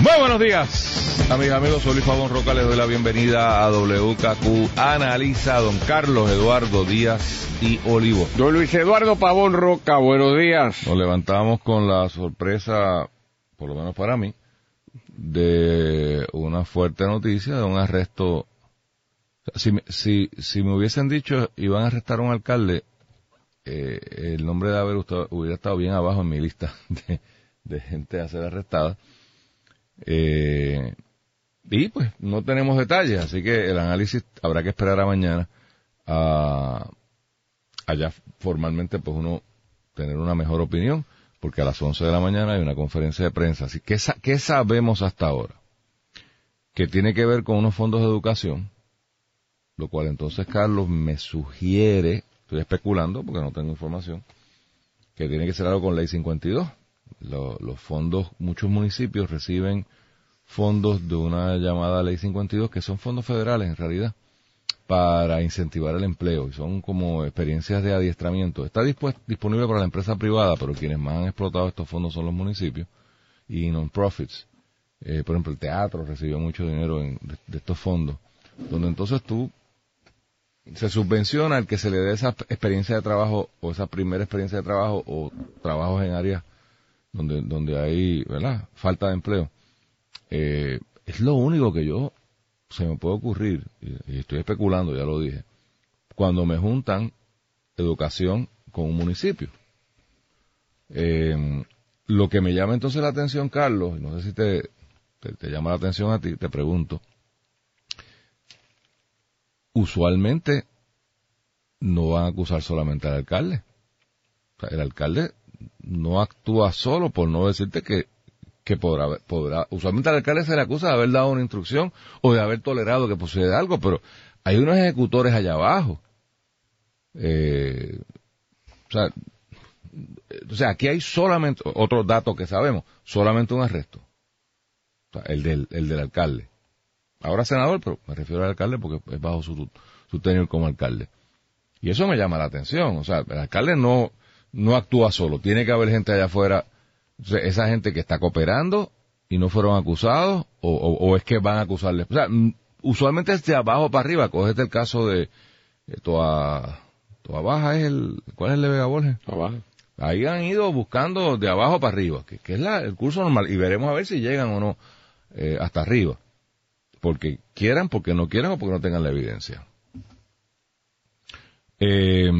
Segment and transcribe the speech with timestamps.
[0.00, 1.82] Muy buenos días, amigas amigos.
[1.82, 2.54] Soy Luis Pavón Roca.
[2.54, 8.28] Les doy la bienvenida a WKQ Analiza, don Carlos Eduardo Díaz y Olivo.
[8.36, 10.86] Don Luis Eduardo Pavón Roca, buenos días.
[10.86, 13.10] Nos levantamos con la sorpresa,
[13.56, 14.32] por lo menos para mí,
[15.08, 18.46] de una fuerte noticia de un arresto.
[19.56, 22.84] Si, si, si me hubiesen dicho iban a arrestar a un alcalde,
[23.64, 23.98] eh,
[24.36, 24.96] el nombre de haber
[25.30, 27.20] hubiera estado bien abajo en mi lista de,
[27.64, 28.96] de gente a ser arrestada.
[30.06, 30.94] Eh,
[31.70, 35.48] y pues no tenemos detalles, así que el análisis habrá que esperar a mañana
[36.06, 36.88] a
[37.86, 39.42] allá formalmente pues uno
[39.94, 41.04] tener una mejor opinión,
[41.40, 43.64] porque a las 11 de la mañana hay una conferencia de prensa.
[43.64, 45.54] Así que, ¿qué sabemos hasta ahora?
[46.74, 48.70] Que tiene que ver con unos fondos de educación,
[49.76, 54.22] lo cual entonces Carlos me sugiere, estoy especulando porque no tengo información,
[55.16, 56.68] que tiene que ser algo con ley 52
[57.20, 59.86] los fondos, muchos municipios reciben
[60.44, 64.14] fondos de una llamada Ley 52, que son fondos federales en realidad,
[64.86, 66.48] para incentivar el empleo.
[66.48, 68.64] Y son como experiencias de adiestramiento.
[68.64, 72.34] Está disponible para la empresa privada, pero quienes más han explotado estos fondos son los
[72.34, 72.88] municipios
[73.48, 74.46] y non-profits.
[75.00, 78.16] Eh, por ejemplo, el teatro recibió mucho dinero de, de, estos fondos,
[78.70, 79.50] donde entonces tú
[80.74, 84.58] se subvenciona el que se le dé esa experiencia de trabajo o esa primera experiencia
[84.58, 85.30] de trabajo o
[85.62, 86.42] trabajos en áreas
[87.12, 88.68] donde, donde hay, ¿verdad?
[88.74, 89.50] Falta de empleo.
[90.30, 92.12] Eh, es lo único que yo
[92.70, 95.44] se me puede ocurrir, y, estoy especulando, ya lo dije,
[96.14, 97.12] cuando me juntan
[97.76, 99.48] educación con un municipio.
[100.90, 101.64] Eh,
[102.06, 104.70] lo que me llama entonces la atención, Carlos, no sé si te,
[105.20, 107.00] te, llama la atención a ti, te pregunto,
[109.72, 110.64] usualmente
[111.80, 113.62] no van a acusar solamente al alcalde.
[114.70, 115.32] el alcalde
[115.80, 118.06] no actúa solo, por no decirte que,
[118.64, 122.32] que podrá, podrá, usualmente al alcalde se le acusa de haber dado una instrucción o
[122.32, 124.00] de haber tolerado que posee algo, pero
[124.44, 126.00] hay unos ejecutores allá abajo.
[127.14, 127.98] Eh,
[128.88, 129.12] o sea,
[130.50, 134.00] o sea, aquí hay solamente, otro dato que sabemos, solamente un arresto.
[135.10, 136.48] O sea, el del, el del alcalde.
[137.20, 139.68] Ahora senador, pero me refiero al alcalde porque es bajo su,
[140.10, 141.08] su tenure como alcalde.
[141.80, 142.96] Y eso me llama la atención.
[142.96, 144.12] O sea, el alcalde no,
[144.52, 146.64] no actúa solo, tiene que haber gente allá afuera,
[147.42, 148.90] esa gente que está cooperando
[149.28, 152.06] y no fueron acusados, o, es que van a acusarles.
[152.10, 155.24] O sea, mm, usualmente es de abajo para arriba, cogete el caso de
[155.86, 156.80] eh, toda,
[157.22, 159.16] toda baja es el, ¿cuál es el de Vega Borges?
[159.26, 159.56] Baja.
[159.98, 163.56] Ahí han ido buscando de abajo para arriba, que, es la, el curso normal, y
[163.56, 164.76] veremos a ver si llegan o no
[165.34, 166.18] eh, hasta arriba.
[167.00, 169.64] Porque quieran, porque no quieran o porque no tengan la evidencia.
[171.80, 172.30] Eh,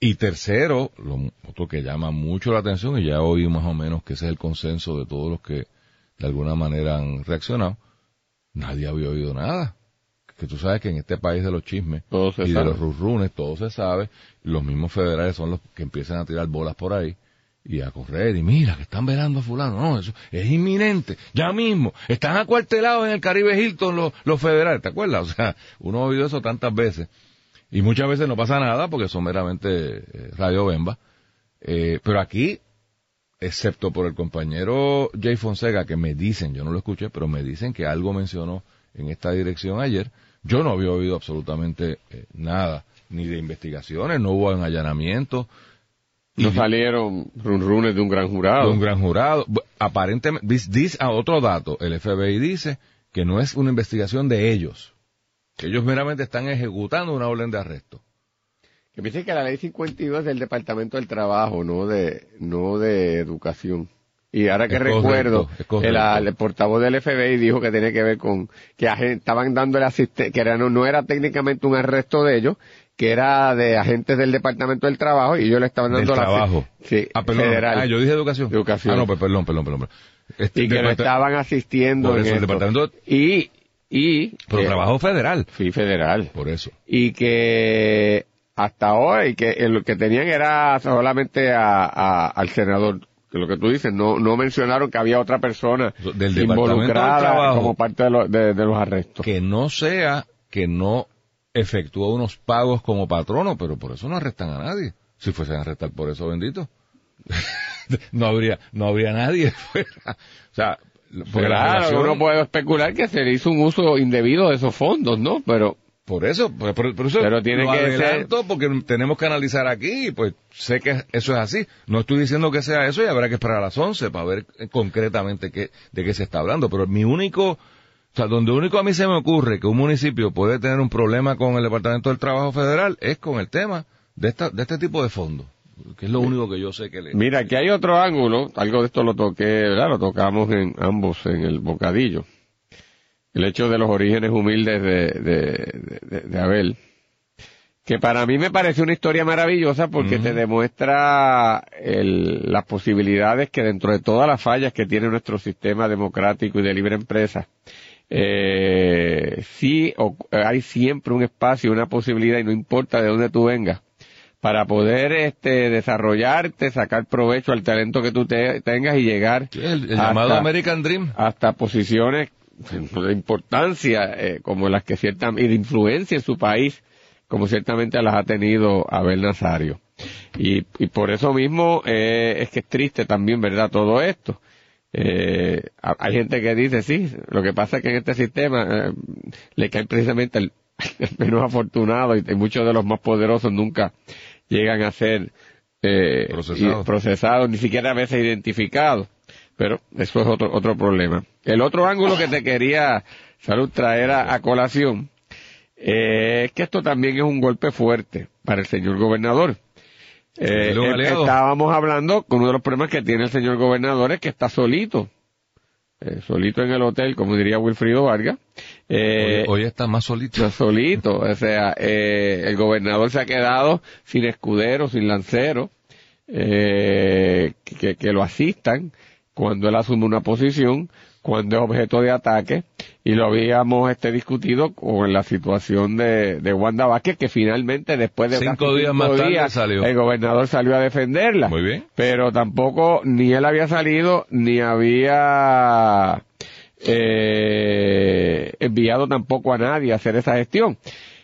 [0.00, 4.02] y tercero, lo otro que llama mucho la atención, y ya oí más o menos
[4.02, 5.66] que ese es el consenso de todos los que
[6.18, 7.76] de alguna manera han reaccionado,
[8.52, 9.76] nadie había oído nada.
[10.36, 12.02] Que tú sabes que en este país de los chismes
[12.38, 14.10] y de los rusrunes todo se sabe,
[14.42, 17.16] los mismos federales son los que empiezan a tirar bolas por ahí
[17.64, 21.52] y a correr y mira que están velando a fulano, no, eso es inminente, ya
[21.52, 25.30] mismo, están acuartelados en el Caribe Hilton los, los federales, ¿te acuerdas?
[25.30, 27.08] O sea, uno ha oído eso tantas veces
[27.74, 30.96] y muchas veces no pasa nada porque son meramente eh, radio bemba.
[31.60, 32.60] Eh, pero aquí,
[33.40, 37.42] excepto por el compañero Jay Fonseca, que me dicen, yo no lo escuché, pero me
[37.42, 38.62] dicen que algo mencionó
[38.94, 40.12] en esta dirección ayer,
[40.44, 45.48] yo no había oído absolutamente eh, nada, ni de investigaciones, no hubo un allanamiento.
[46.36, 48.68] No salieron runrunes de un gran jurado.
[48.68, 49.46] De un gran jurado.
[49.80, 52.78] Aparentemente, dice, a otro dato, el FBI dice
[53.10, 54.93] que no es una investigación de ellos,
[55.58, 58.02] ellos meramente están ejecutando una orden de arresto.
[58.94, 63.18] Que dice que la ley 52 es del Departamento del Trabajo, no de, no de
[63.18, 63.88] Educación.
[64.30, 65.48] Y ahora que recuerdo,
[65.82, 70.32] el, portavoz del FBI dijo que tiene que ver con que estaban dando el asistente,
[70.32, 72.56] que era, no, era técnicamente un arresto de ellos,
[72.96, 76.66] que era de agentes del Departamento del Trabajo y ellos le estaban dando la trabajo.
[76.82, 77.78] Sí, ah, federal.
[77.78, 78.52] Ah, yo dije educación.
[78.52, 78.94] Educación.
[78.94, 79.88] Ah, no, pues, perdón, perdón, perdón.
[80.36, 83.50] Este, y que lo estaban asistiendo en el departamento y
[83.96, 88.26] y pero trabajo federal sí federal por eso y que
[88.56, 93.68] hasta hoy que lo que tenían era solamente a, al senador que lo que tú
[93.68, 98.76] dices no no mencionaron que había otra persona del involucrada como parte de, de, los
[98.76, 101.08] arrestos que no sea que no
[101.54, 104.92] efectúa unos pagos como patrono, pero por eso no arrestan a nadie.
[105.16, 106.68] Si fuesen a arrestar por eso, bendito.
[108.12, 109.88] no habría, no habría nadie fuera.
[110.06, 110.78] O sea,
[111.32, 115.42] claro, uno puede especular que se le hizo un uso indebido de esos fondos, ¿no?
[115.46, 120.34] Pero por eso, por, eso pero tiene que ser porque tenemos que analizar aquí, pues
[120.50, 121.66] sé que eso es así.
[121.86, 124.46] No estoy diciendo que sea eso y habrá que esperar a las 11 para ver
[124.70, 126.68] concretamente qué, de qué se está hablando.
[126.68, 127.58] Pero mi único, o
[128.12, 131.36] sea, donde único a mí se me ocurre que un municipio puede tener un problema
[131.36, 135.02] con el Departamento del Trabajo Federal es con el tema de, esta, de este tipo
[135.02, 135.46] de fondos.
[135.98, 137.14] Que es lo único que yo sé que le...
[137.14, 139.88] Mira, aquí hay otro ángulo, algo de esto lo toqué, ¿verdad?
[139.88, 142.24] Lo tocamos en ambos en el bocadillo
[143.34, 146.76] el hecho de los orígenes humildes de, Abel,
[147.84, 153.92] que para mí me parece una historia maravillosa porque te demuestra las posibilidades que dentro
[153.92, 157.48] de todas las fallas que tiene nuestro sistema democrático y de libre empresa,
[158.08, 159.92] eh, sí
[160.30, 163.82] hay siempre un espacio, una posibilidad y no importa de dónde tú vengas
[164.44, 170.34] para poder este desarrollarte, sacar provecho al talento que tú tengas y llegar el, llamado
[170.34, 171.14] American Dream.
[171.16, 172.28] hasta posiciones
[172.70, 176.82] de importancia eh, como las que cierta y de influencia en su país
[177.26, 179.80] como ciertamente las ha tenido Abel Nazario.
[180.36, 184.42] Y, y por eso mismo eh, es que es triste también verdad todo esto.
[184.92, 188.92] Eh, hay gente que dice sí lo que pasa es que en este sistema eh,
[189.56, 190.52] le cae precisamente el,
[191.18, 193.92] menos afortunado y, muchos de los más poderosos nunca
[194.48, 195.32] llegan a ser
[195.82, 196.34] eh,
[196.84, 199.08] procesados ni siquiera a veces identificados
[199.56, 201.24] pero eso es otro, otro problema.
[201.44, 203.04] El otro ángulo que te quería,
[203.38, 205.10] Salud, traer a, colación
[205.76, 209.56] eh, es que esto también es un golpe fuerte para el señor gobernador.
[210.38, 214.30] Eh, estábamos hablando con uno de los problemas que tiene el señor gobernador es que
[214.30, 215.10] está solito.
[216.06, 218.36] Eh, solito en el hotel, como diría Wilfrido Vargas.
[218.90, 220.42] Eh, hoy, está más solito.
[220.42, 225.70] Más solito, o sea, eh, el gobernador se ha quedado sin escudero, sin lancero,
[226.26, 228.92] que, que, lo asistan
[229.32, 230.90] cuando él asume una posición,
[231.24, 232.64] cuando es objeto de ataque,
[233.02, 238.30] y lo habíamos este discutido con la situación de, de Wanda Vázquez, que finalmente después
[238.30, 239.86] de cinco días más tarde salió.
[239.86, 241.48] el gobernador salió a defenderla.
[241.48, 241.86] Muy bien.
[241.94, 246.22] Pero tampoco ni él había salido, ni había
[246.86, 250.76] eh, enviado tampoco a nadie a hacer esa gestión.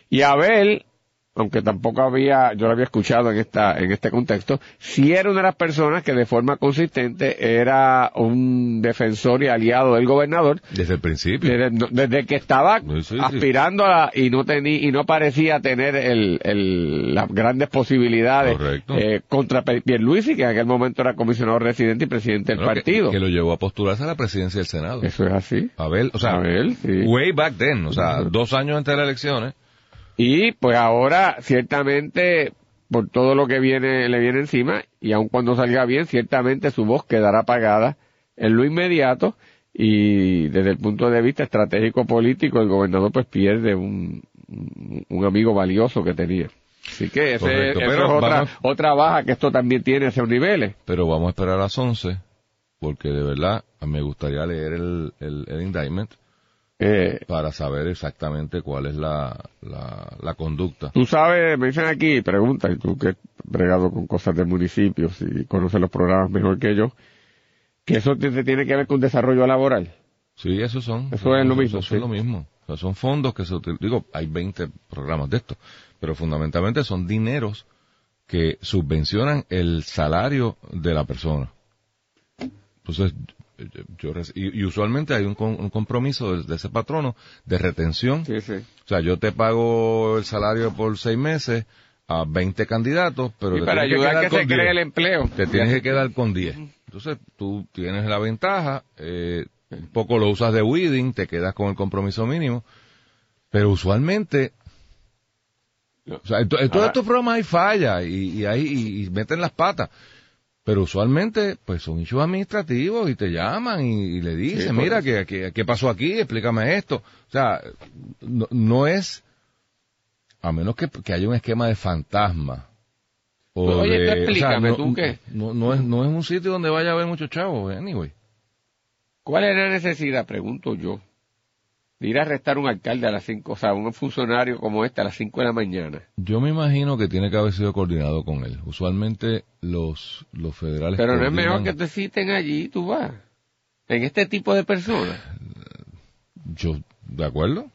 [0.09, 0.85] Y Abel
[1.33, 5.39] aunque tampoco había, yo lo había escuchado en esta, en este contexto, si era una
[5.39, 10.61] de las personas que de forma consistente era un defensor y aliado del gobernador.
[10.71, 11.49] Desde el principio.
[11.89, 12.81] Desde, que estaba
[13.21, 18.57] aspirando a, y no tenía, y no parecía tener el, el, las grandes posibilidades
[18.89, 23.09] eh, contra Pierluisi, que en aquel momento era comisionado residente y presidente del partido.
[23.09, 25.01] Que, lo llevó a postularse a la presidencia del Senado.
[25.03, 25.71] Eso es así.
[25.77, 26.41] O sea,
[27.05, 29.53] way back then, o sea, dos años antes de las elecciones
[30.23, 32.53] y pues ahora, ciertamente,
[32.91, 36.85] por todo lo que viene, le viene encima, y aun cuando salga bien, ciertamente su
[36.85, 37.97] voz quedará apagada
[38.37, 39.35] en lo inmediato,
[39.73, 44.21] y desde el punto de vista estratégico político, el gobernador pues pierde un,
[45.09, 46.49] un amigo valioso que tenía.
[46.87, 47.77] Así que ese, es
[48.07, 50.75] otra, otra baja que esto también tiene a esos niveles.
[50.85, 52.17] Pero vamos a esperar a las 11,
[52.79, 56.11] porque de verdad me gustaría leer el, el, el indictment
[56.83, 60.89] eh, para saber exactamente cuál es la, la, conducta.
[60.89, 65.21] Tú sabes, me dicen aquí, pregunta, y tú que has bregado con cosas de municipios
[65.21, 66.91] y conoces los programas mejor que yo,
[67.85, 69.93] que eso tiene que ver con desarrollo laboral.
[70.33, 71.09] Sí, eso son.
[71.11, 71.79] Eso es lo mismo.
[71.79, 72.47] Eso es lo mismo.
[72.75, 75.57] son fondos que se utilizan, digo, hay 20 programas de esto,
[75.99, 77.67] pero fundamentalmente son dineros
[78.25, 81.51] que subvencionan el salario de la persona.
[82.39, 83.13] Entonces,
[83.97, 87.15] yo, y, usualmente hay un, compromiso de, ese patrono
[87.45, 88.21] de retención.
[88.21, 91.65] O sea, yo te pago el salario por seis meses
[92.07, 95.29] a 20 candidatos, pero y para ayudar que se cree el empleo.
[95.35, 96.57] Te tienes que quedar con 10.
[96.57, 101.69] Entonces, tú tienes la ventaja, eh, un poco lo usas de weeding, te quedas con
[101.69, 102.65] el compromiso mínimo,
[103.49, 104.53] pero usualmente
[106.09, 109.89] o sea, en, todos estos programas hay falla y, y, y meten las patas.
[110.63, 115.65] Pero usualmente, pues son hechos administrativos y te llaman y, le dicen, mira, ¿qué, qué,
[115.65, 116.19] pasó aquí?
[116.19, 116.97] Explícame esto.
[116.97, 117.61] O sea,
[118.21, 119.23] no, es,
[120.41, 122.67] a menos que, haya un esquema de fantasma.
[123.53, 125.17] Oye, explícame, no, ¿tú qué?
[125.31, 128.11] No, es, no es un sitio donde vaya a haber muchos chavos, anyway.
[129.23, 130.25] ¿Cuál es la necesidad?
[130.27, 131.01] Pregunto yo
[132.01, 135.01] de ir a arrestar un alcalde a las 5, o sea, un funcionario como este
[135.01, 136.01] a las 5 de la mañana.
[136.17, 138.57] Yo me imagino que tiene que haber sido coordinado con él.
[138.65, 140.97] Usualmente los, los federales.
[140.97, 143.11] Pero no es mejor que te citen allí y tú vas.
[143.87, 145.21] En este tipo de personas.
[146.55, 147.67] Yo, de acuerdo.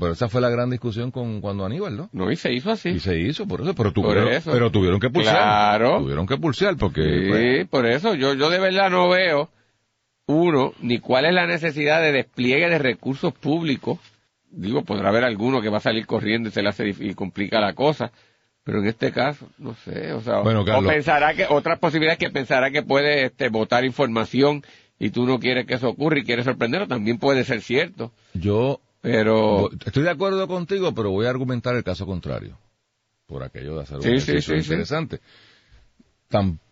[0.00, 2.10] pero esa fue la gran discusión con cuando Aníbal, ¿no?
[2.12, 2.88] No, y se hizo así.
[2.88, 5.36] Y se hizo, por eso, pero, tuvieron, pero tuvieron que pulsear.
[5.36, 6.00] Claro.
[6.00, 7.02] Tuvieron que pulsear porque...
[7.02, 9.48] Sí, pues, por eso yo, yo de verdad no veo,
[10.30, 13.98] uno, ni cuál es la necesidad de despliegue de recursos públicos.
[14.50, 17.60] Digo, podrá haber alguno que va a salir corriendo y se le hace y complica
[17.60, 18.12] la cosa.
[18.64, 22.70] Pero en este caso, no sé, o sea, o pensará que, otras posibilidades que pensará
[22.70, 24.62] que puede este, votar información
[24.98, 28.12] y tú no quieres que eso ocurra y quieres sorprenderlo, también puede ser cierto.
[28.34, 32.58] Yo pero estoy de acuerdo contigo, pero voy a argumentar el caso contrario.
[33.26, 35.20] Por aquello de hacer un ejercicio interesante.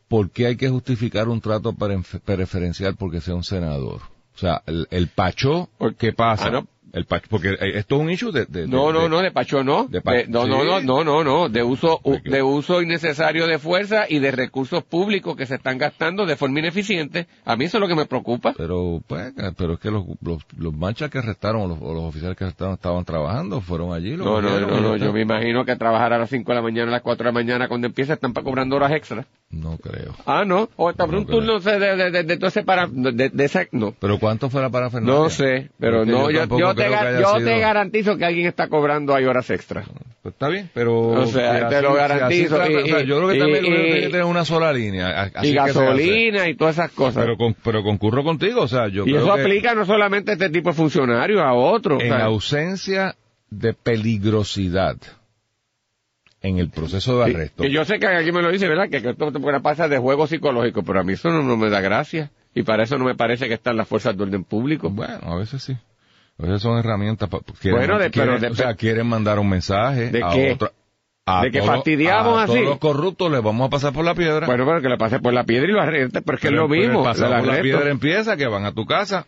[0.08, 4.00] ¿Por qué hay que justificar un trato preferencial porque sea un senador?
[4.34, 6.48] O sea, el, el pacho, ¿qué pasa?
[6.48, 9.62] Ah, el porque eh, esto es un issue de, de no no no de pacho
[9.62, 9.84] no.
[9.84, 14.18] de no, no no no no no de uso de uso innecesario de fuerza y
[14.18, 17.26] de recursos públicos que se están gastando de forma ineficiente.
[17.44, 18.54] A mí eso es lo que me preocupa.
[18.56, 22.36] Pero pues pero es que los los, los manchas que arrestaron o los, los, oficiales
[22.36, 26.12] que arrestaron estaban trabajando fueron allí no no no, no yo me imagino que trabajar
[26.12, 28.32] a las 5 de la mañana a las 4 de la mañana cuando empieza están
[28.32, 29.26] cobrando horas extras.
[29.50, 30.14] No creo.
[30.26, 33.94] Ah no o está un turno de de, de, de, para de, ese no.
[33.98, 38.16] Pero cuánto fuera para Fernando no sé pero no yo, yo, te, yo te garantizo
[38.16, 39.86] que alguien está cobrando hay horas extras.
[40.22, 41.08] Pues está bien, pero...
[41.08, 42.56] O sea, te lo garantizo.
[42.66, 45.30] yo creo que también tiene que tener una sola línea.
[45.42, 47.24] y gasolina y todas esas cosas.
[47.24, 50.70] Pero, pero concurro contigo, o sea, yo Y eso aplica no solamente a este tipo
[50.70, 52.02] de funcionarios, a otros.
[52.02, 53.16] En ausencia
[53.50, 54.96] de peligrosidad
[56.40, 57.62] en el proceso de arresto.
[57.62, 58.88] que yo sé que aquí me lo dice, ¿verdad?
[58.88, 61.80] Que, esto te puede pasar de juego psicológico, pero a mí eso no, me da
[61.80, 62.30] gracia.
[62.54, 64.90] Y para eso no me parece que están las fuerzas de orden público.
[64.90, 65.76] Bueno, a veces sí.
[66.38, 67.28] Esas son herramientas.
[67.30, 70.56] bueno, de, quieren, pero o sea, quieren mandar un mensaje ¿De a qué?
[71.42, 72.54] de que fastidiamos a así.
[72.54, 74.46] todos los corruptos les vamos a pasar por la piedra.
[74.46, 77.02] Bueno, pero que le pase por la piedra y lo arreste, porque es lo mismo.
[77.04, 79.26] Pasar por la piedra empieza, que van a tu casa.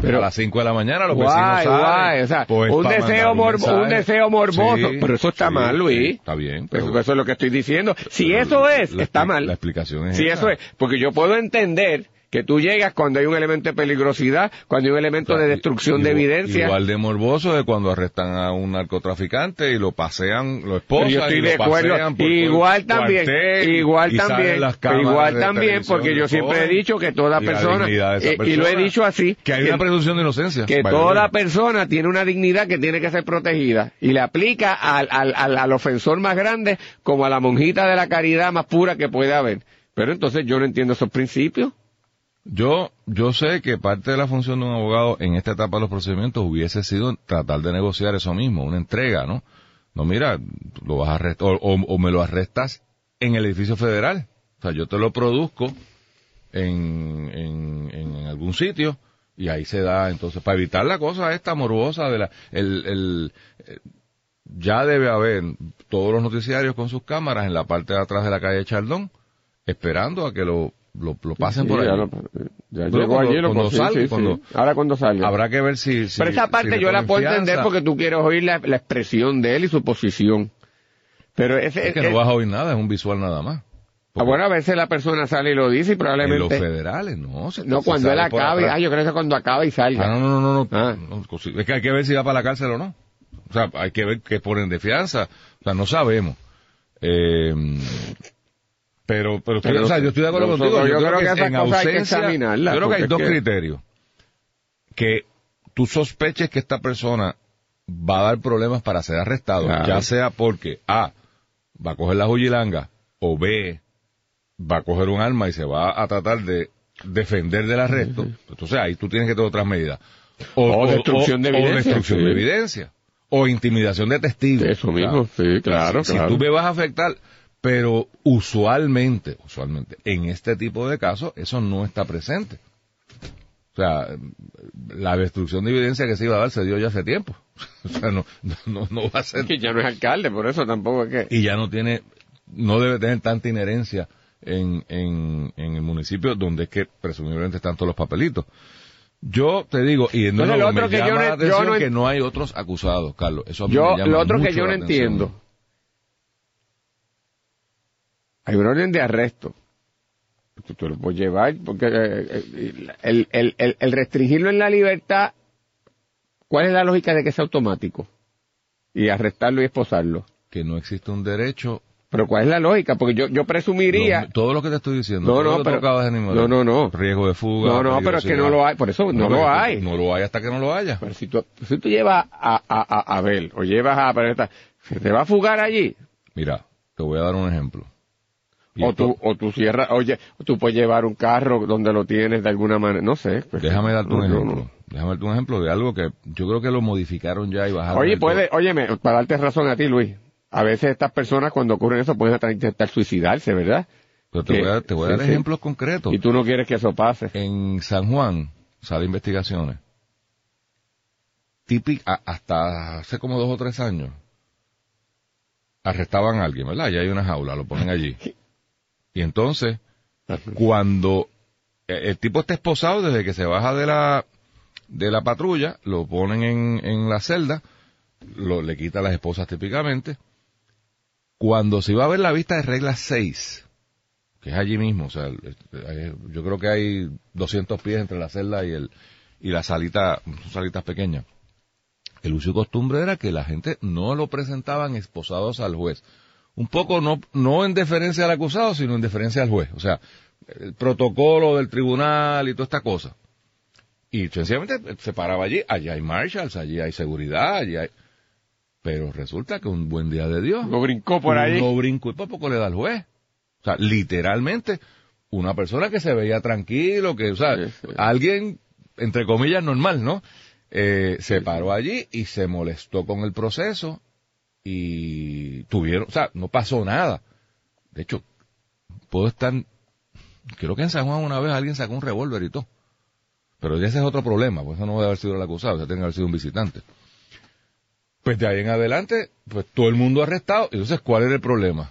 [0.00, 2.24] Pero, a las 5 de la mañana los vecinos salen.
[2.24, 4.90] o sea, pues un, deseo un, deseo morboso.
[5.00, 6.16] pero eso está mal, Luis.
[6.16, 6.66] está bien.
[6.66, 6.98] Pero...
[6.98, 7.94] Eso, es lo que estoy diciendo.
[8.10, 9.46] Si eso es, está mal.
[9.46, 13.26] La explicación es Si eso es, porque yo puedo entender que tú llegas cuando hay
[13.26, 16.64] un elemento de peligrosidad, cuando hay un elemento de destrucción de evidencia.
[16.64, 21.20] Igual de morboso de cuando arrestan a un narcotraficante y lo pasean, lo esposan yo
[21.20, 21.94] estoy de acuerdo.
[22.20, 23.26] igual también,
[23.68, 24.62] igual también,
[24.98, 29.36] igual también, porque yo siempre he dicho que toda persona, y, lo he dicho así,
[29.44, 30.64] que hay una presunción de inocencia.
[30.64, 35.06] Que toda persona tiene una dignidad que tiene que ser protegida y le aplica al,
[35.10, 38.96] al, al, al ofensor más grande como a la monjita de la caridad más pura
[38.96, 39.58] que puede haber.
[39.92, 41.72] Pero entonces yo no entiendo esos principios.
[42.44, 45.82] Yo, yo sé que parte de la función de un abogado en esta etapa de
[45.82, 49.44] los procedimientos hubiese sido tratar de negociar eso mismo, una entrega, ¿no?
[49.94, 50.38] No, mira,
[50.84, 52.82] lo vas a arrestar, o, me lo arrestas
[53.20, 54.28] en el edificio federal.
[54.58, 55.72] O sea, yo te lo produzco
[56.50, 58.96] en, en, en algún sitio
[59.36, 63.32] y ahí se da, entonces, para evitar la cosa esta morbosa de la, el, el,
[63.66, 63.78] eh,
[64.44, 65.42] ya debe haber
[65.88, 69.10] todos los noticiarios con sus cámaras en la parte de atrás de la calle Chaldón,
[69.66, 71.88] esperando a que lo lo, lo pasen por ahí.
[72.70, 75.26] Ya, llegó allí, lo cuando salga, Ahora cuando salga.
[75.26, 76.06] Habrá que ver si...
[76.18, 79.64] Pero esa parte yo la puedo entender porque tú quieres oír la, expresión de él
[79.64, 80.50] y su posición.
[81.34, 83.62] Pero ese, es que no vas a oír nada, es un visual nada más.
[84.14, 86.56] Ah, bueno, a veces la persona sale y lo dice y probablemente...
[86.56, 87.48] En los federales, no.
[87.64, 88.68] no, cuando él acabe.
[88.68, 90.04] Ah, yo creo que es cuando acaba y salga.
[90.04, 90.94] Ah, no, no, no, no, ah.
[91.56, 92.94] Es que hay que ver si va para la cárcel o no.
[93.48, 95.30] O sea, hay que ver qué ponen de fianza.
[95.60, 96.36] O sea, no sabemos.
[97.00, 97.54] Eh,
[99.06, 100.86] pero, pero, o sea, yo estoy de acuerdo contigo.
[100.86, 103.80] Yo, creo, que, en ausencia, hay que yo creo que hay dos criterios.
[104.94, 105.24] Que
[105.74, 107.36] tú sospeches que esta persona
[107.88, 111.12] va a dar problemas para ser arrestado, ya sea porque A,
[111.84, 113.80] va a coger la jujilanga, o B,
[114.60, 116.70] va a coger un arma y se va a tratar de
[117.04, 118.26] defender del arresto.
[118.48, 119.98] Entonces ahí tú tienes que tomar otras medidas.
[120.54, 121.72] O, destrucción de evidencia.
[121.72, 122.92] O destrucción de evidencia.
[123.28, 124.68] O intimidación de testigos.
[124.68, 126.04] Eso mismo, sí, claro.
[126.04, 127.16] Si, tú me vas a afectar,
[127.62, 132.58] pero usualmente, usualmente, en este tipo de casos, eso no está presente.
[133.72, 134.08] O sea,
[134.88, 137.34] la destrucción de evidencia que se iba a dar se dio ya hace tiempo.
[137.84, 138.26] O sea, no,
[138.66, 139.46] no, no va a ser.
[139.46, 141.36] Que ya no es alcalde, por eso tampoco es que.
[141.36, 142.02] Y ya no tiene,
[142.46, 144.08] no debe tener tanta inherencia
[144.40, 148.44] en, en, en el municipio donde es que presumiblemente están todos los papelitos.
[149.20, 153.14] Yo te digo, y no, lo otro que yo no, que no hay otros acusados,
[153.14, 153.44] Carlos.
[153.46, 155.32] Eso yo, lo otro que yo no entiendo
[158.44, 159.54] hay un orden de arresto.
[160.76, 162.72] Tú, lo puedes llevar, porque eh, eh,
[163.02, 165.32] el, el, el, el, restringirlo en la libertad,
[166.46, 168.06] ¿cuál es la lógica de que sea automático?
[168.94, 170.24] Y arrestarlo y esposarlo.
[170.50, 172.96] Que no existe un derecho Pero ¿cuál es la lógica?
[172.96, 174.28] Porque yo, yo presumiría...
[174.32, 175.32] todo lo que te estoy diciendo.
[175.32, 176.90] No, no, pero, no, no, no.
[176.90, 177.72] Riesgo de fuga.
[177.72, 178.76] No, no, pero es que no lo hay.
[178.76, 179.80] Por eso no, lo hay.
[179.80, 180.98] No lo hay hasta que no lo haya.
[181.00, 184.48] Pero si tú, si tú llevas a, a, a, Abel o llevas a...
[184.82, 185.96] ¿Se te va a fugar allí?
[186.34, 187.86] Mira, te voy a dar un ejemplo.
[188.80, 192.48] O tú, o tú cierras, oye, tú puedes llevar un carro donde lo tienes de
[192.48, 193.42] alguna manera, no sé.
[193.50, 194.70] Pues, Déjame darte un ejemplo.
[194.86, 198.02] Déjame darte un ejemplo de algo que yo creo que lo modificaron ya y bajaron.
[198.02, 200.16] Oye, puede, óyeme, para darte razón a ti, Luis,
[200.50, 203.86] a veces estas personas cuando ocurren eso pueden intentar suicidarse, ¿verdad?
[204.30, 206.12] Pero te voy a, te voy a dar ejemplos concretos.
[206.12, 207.30] Y tú no quieres que eso pase.
[207.34, 208.50] En San Juan
[208.80, 209.76] sale investigaciones.
[211.66, 214.10] Típica, hasta hace como dos o tres años.
[215.84, 216.88] Arrestaban a alguien, ¿verdad?
[216.88, 218.16] Ya hay una jaula, lo ponen allí.
[219.14, 219.78] Y entonces,
[220.54, 221.28] cuando
[221.86, 224.24] el tipo está esposado desde que se baja de la,
[224.88, 227.62] de la patrulla, lo ponen en, en la celda,
[228.36, 230.16] lo, le quita las esposas típicamente,
[231.38, 233.66] cuando se iba a ver la vista de regla 6,
[234.40, 238.64] que es allí mismo, o sea, yo creo que hay 200 pies entre la celda
[238.64, 238.90] y el
[239.42, 241.26] y la salita, salitas pequeñas.
[242.22, 246.04] El uso y costumbre era que la gente no lo presentaban esposados al juez.
[246.54, 249.70] Un poco no, no en deferencia al acusado, sino en deferencia al juez.
[249.74, 250.00] O sea,
[250.60, 253.16] el protocolo del tribunal y toda esta cosa.
[254.10, 257.88] Y sencillamente se paraba allí, allí hay marshals, allí hay seguridad, allí hay...
[258.82, 260.66] Pero resulta que un buen día de Dios.
[260.66, 261.58] Lo brincó por ahí.
[261.58, 263.04] Lo brincó y por poco le da al juez.
[263.62, 264.80] O sea, literalmente,
[265.30, 267.56] una persona que se veía tranquilo, que, o sea,
[267.96, 268.58] alguien,
[268.96, 270.22] entre comillas, normal, ¿no?
[270.70, 274.02] Eh, se paró allí y se molestó con el proceso
[274.64, 277.22] y tuvieron, o sea, no pasó nada.
[277.90, 278.22] De hecho,
[279.10, 279.52] puedo estar,
[280.56, 282.66] creo que en San Juan una vez alguien sacó un revólver y todo.
[283.60, 286.00] Pero ese es otro problema, pues eso no debe haber sido el acusado, o tiene
[286.00, 286.82] que haber sido un visitante.
[288.22, 290.68] Pues de ahí en adelante, pues todo el mundo arrestado.
[290.72, 291.90] Entonces, ¿cuál era el problema?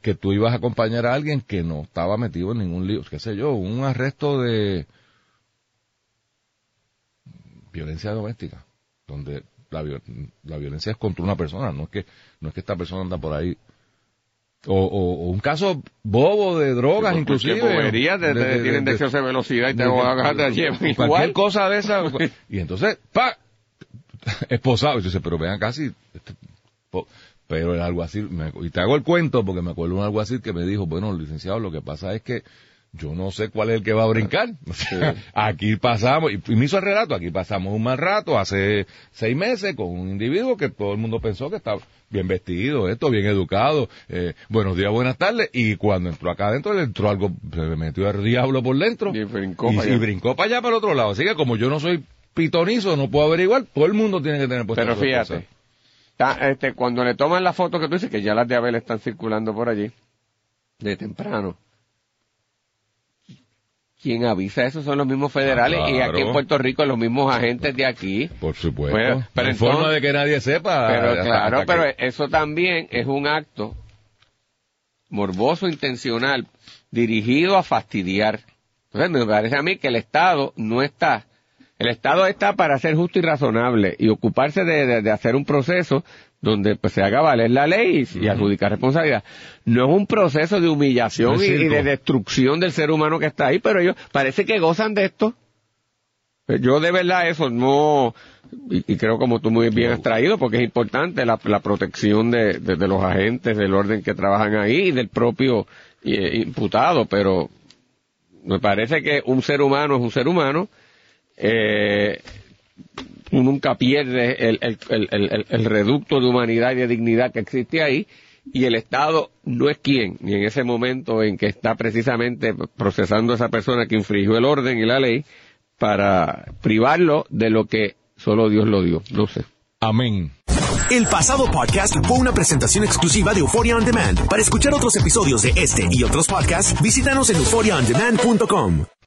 [0.00, 3.18] Que tú ibas a acompañar a alguien que no estaba metido en ningún lío, qué
[3.18, 4.86] sé yo, un arresto de
[7.72, 8.64] violencia doméstica,
[9.06, 9.42] donde
[9.82, 12.06] la, violencia es contra una persona, no es que
[12.40, 13.56] no es que esta persona anda por ahí
[14.68, 17.60] o, un caso bobo de drogas, sí, inclusive.
[17.60, 20.94] Boberías, de, de, tienen de, exceso de velocidad y te van a agarrar de allí.
[20.96, 22.02] Cualquier cosa de esa.
[22.48, 23.38] y entonces, ¡pa!
[24.48, 24.98] esposado.
[24.98, 26.34] Y dice, pero vean casi, este,
[27.46, 30.52] pero el alguacil, me, y te hago el cuento porque me acuerdo un alguacil que
[30.52, 32.42] me dijo, bueno, licenciado, lo que pasa es que
[32.96, 34.50] yo no sé cuál es el que va a brincar.
[35.34, 39.74] aquí pasamos, y, me hizo el relato, aquí pasamos un mal rato, hace seis meses,
[39.74, 41.80] con un individuo que todo el mundo pensó que estaba
[42.10, 46.72] bien vestido, esto, bien educado, eh, buenos días, buenas tardes, y cuando entró acá adentro,
[46.74, 50.46] le entró algo, se me metió el diablo por dentro, y brincó, y brincó para
[50.48, 51.10] allá, para el otro lado.
[51.10, 52.04] Así que como yo no soy
[52.34, 55.46] pitonizo, no puedo averiguar, todo el mundo tiene que tener puesto Pero fíjate,
[56.40, 59.00] este, cuando le toman la foto que tú dices, que ya las de Abel están
[59.00, 59.90] circulando por allí,
[60.78, 61.56] de temprano,
[64.06, 67.74] quien avisa eso son los mismos federales y aquí en Puerto Rico los mismos agentes
[67.74, 68.30] de aquí.
[68.40, 69.24] Por supuesto.
[69.34, 70.86] pero en forma de que nadie sepa.
[70.86, 73.74] Pero claro, pero eso también es un acto
[75.08, 76.46] morboso, intencional,
[76.92, 78.42] dirigido a fastidiar.
[78.92, 81.26] Entonces me parece a mí que el Estado no está
[81.78, 86.04] el Estado está para ser justo y razonable y ocuparse de, hacer un proceso
[86.50, 89.24] donde pues, se haga valer la ley y, adjudicar responsabilidad.
[89.64, 93.58] No es un proceso de humillación y, de destrucción del ser humano que está ahí,
[93.58, 95.34] pero ellos parece que gozan de esto.
[96.46, 98.14] Pues, yo de verdad eso no,
[98.70, 103.02] y, creo como tú muy bien has traído, porque es importante la, protección de, los
[103.02, 105.66] agentes del orden que trabajan ahí y del propio
[106.04, 107.50] eh, imputado, pero
[108.44, 110.68] me parece que un ser humano es un ser humano
[111.36, 112.20] eh,
[113.30, 118.06] nunca pierde el, el, reducto de humanidad y de dignidad que existe ahí,
[118.52, 123.32] y el Estado no es quien, ni en ese momento en que está precisamente procesando
[123.32, 125.24] a esa persona que infringió el orden y la ley,
[125.78, 129.02] para privarlo de lo que solo Dios lo dio.
[129.10, 129.44] No sé.
[129.80, 130.32] Amén.
[130.90, 134.26] El pasado podcast fue una presentación exclusiva de Euphoria On Demand.
[134.28, 138.86] Para escuchar otros episodios de este y otros podcasts, visítanos en euphoriaondemand.com.